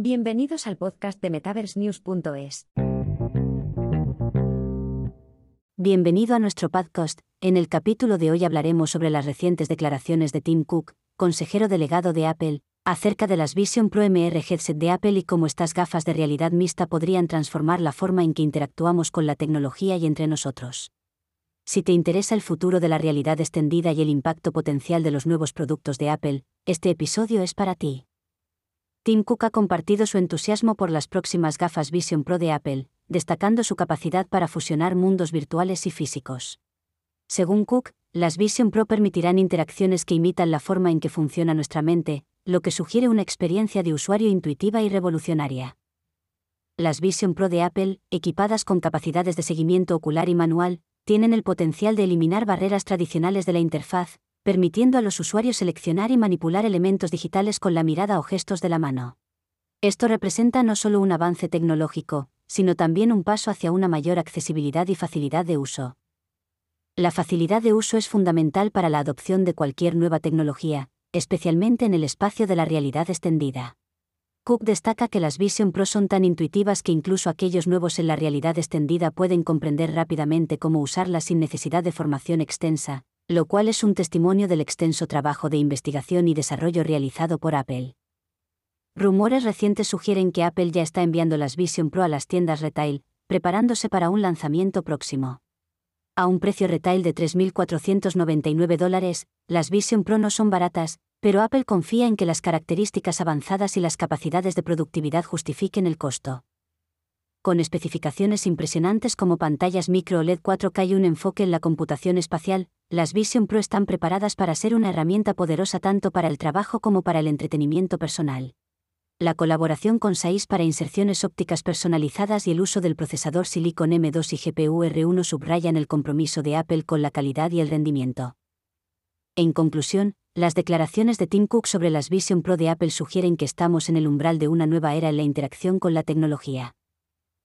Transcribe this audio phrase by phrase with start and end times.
[0.00, 2.68] Bienvenidos al podcast de MetaverseNews.es.
[5.76, 7.18] Bienvenido a nuestro podcast.
[7.40, 12.12] En el capítulo de hoy hablaremos sobre las recientes declaraciones de Tim Cook, consejero delegado
[12.12, 16.04] de Apple, acerca de las Vision Pro MR headset de Apple y cómo estas gafas
[16.04, 20.28] de realidad mixta podrían transformar la forma en que interactuamos con la tecnología y entre
[20.28, 20.92] nosotros.
[21.64, 25.26] Si te interesa el futuro de la realidad extendida y el impacto potencial de los
[25.26, 28.07] nuevos productos de Apple, este episodio es para ti.
[29.02, 33.64] Tim Cook ha compartido su entusiasmo por las próximas gafas Vision Pro de Apple, destacando
[33.64, 36.60] su capacidad para fusionar mundos virtuales y físicos.
[37.26, 41.82] Según Cook, las Vision Pro permitirán interacciones que imitan la forma en que funciona nuestra
[41.82, 45.76] mente, lo que sugiere una experiencia de usuario intuitiva y revolucionaria.
[46.76, 51.42] Las Vision Pro de Apple, equipadas con capacidades de seguimiento ocular y manual, tienen el
[51.42, 56.64] potencial de eliminar barreras tradicionales de la interfaz, permitiendo a los usuarios seleccionar y manipular
[56.64, 59.18] elementos digitales con la mirada o gestos de la mano.
[59.82, 64.88] Esto representa no solo un avance tecnológico, sino también un paso hacia una mayor accesibilidad
[64.88, 65.98] y facilidad de uso.
[66.96, 71.92] La facilidad de uso es fundamental para la adopción de cualquier nueva tecnología, especialmente en
[71.92, 73.76] el espacio de la realidad extendida.
[74.44, 78.16] Cook destaca que las Vision Pro son tan intuitivas que incluso aquellos nuevos en la
[78.16, 83.84] realidad extendida pueden comprender rápidamente cómo usarlas sin necesidad de formación extensa, lo cual es
[83.84, 87.94] un testimonio del extenso trabajo de investigación y desarrollo realizado por Apple.
[88.96, 93.04] Rumores recientes sugieren que Apple ya está enviando las Vision Pro a las tiendas retail,
[93.26, 95.42] preparándose para un lanzamiento próximo.
[96.16, 101.66] A un precio retail de 3.499 dólares, las Vision Pro no son baratas, pero Apple
[101.66, 106.44] confía en que las características avanzadas y las capacidades de productividad justifiquen el costo.
[107.42, 112.68] Con especificaciones impresionantes como pantallas micro OLED 4K y un enfoque en la computación espacial,
[112.90, 117.02] las Vision Pro están preparadas para ser una herramienta poderosa tanto para el trabajo como
[117.02, 118.54] para el entretenimiento personal.
[119.18, 124.32] La colaboración con SAIS para inserciones ópticas personalizadas y el uso del procesador Silicon M2
[124.32, 128.36] y GPU R1 subrayan el compromiso de Apple con la calidad y el rendimiento.
[129.36, 133.44] En conclusión, las declaraciones de Tim Cook sobre las Vision Pro de Apple sugieren que
[133.44, 136.77] estamos en el umbral de una nueva era en la interacción con la tecnología.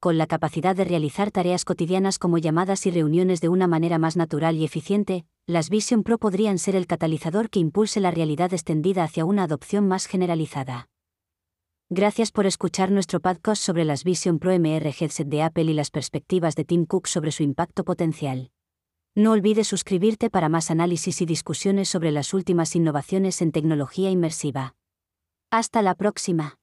[0.03, 4.17] Con la capacidad de realizar tareas cotidianas como llamadas y reuniones de una manera más
[4.17, 9.05] natural y eficiente, las Vision Pro podrían ser el catalizador que impulse la realidad extendida
[9.05, 10.89] hacia una adopción más generalizada.
[11.89, 15.89] Gracias por escuchar nuestro podcast sobre las Vision Pro MR Headset de Apple y las
[15.89, 18.51] perspectivas de Tim Cook sobre su impacto potencial.
[19.15, 24.75] No olvides suscribirte para más análisis y discusiones sobre las últimas innovaciones en tecnología inmersiva.
[25.49, 26.57] Hasta la próxima.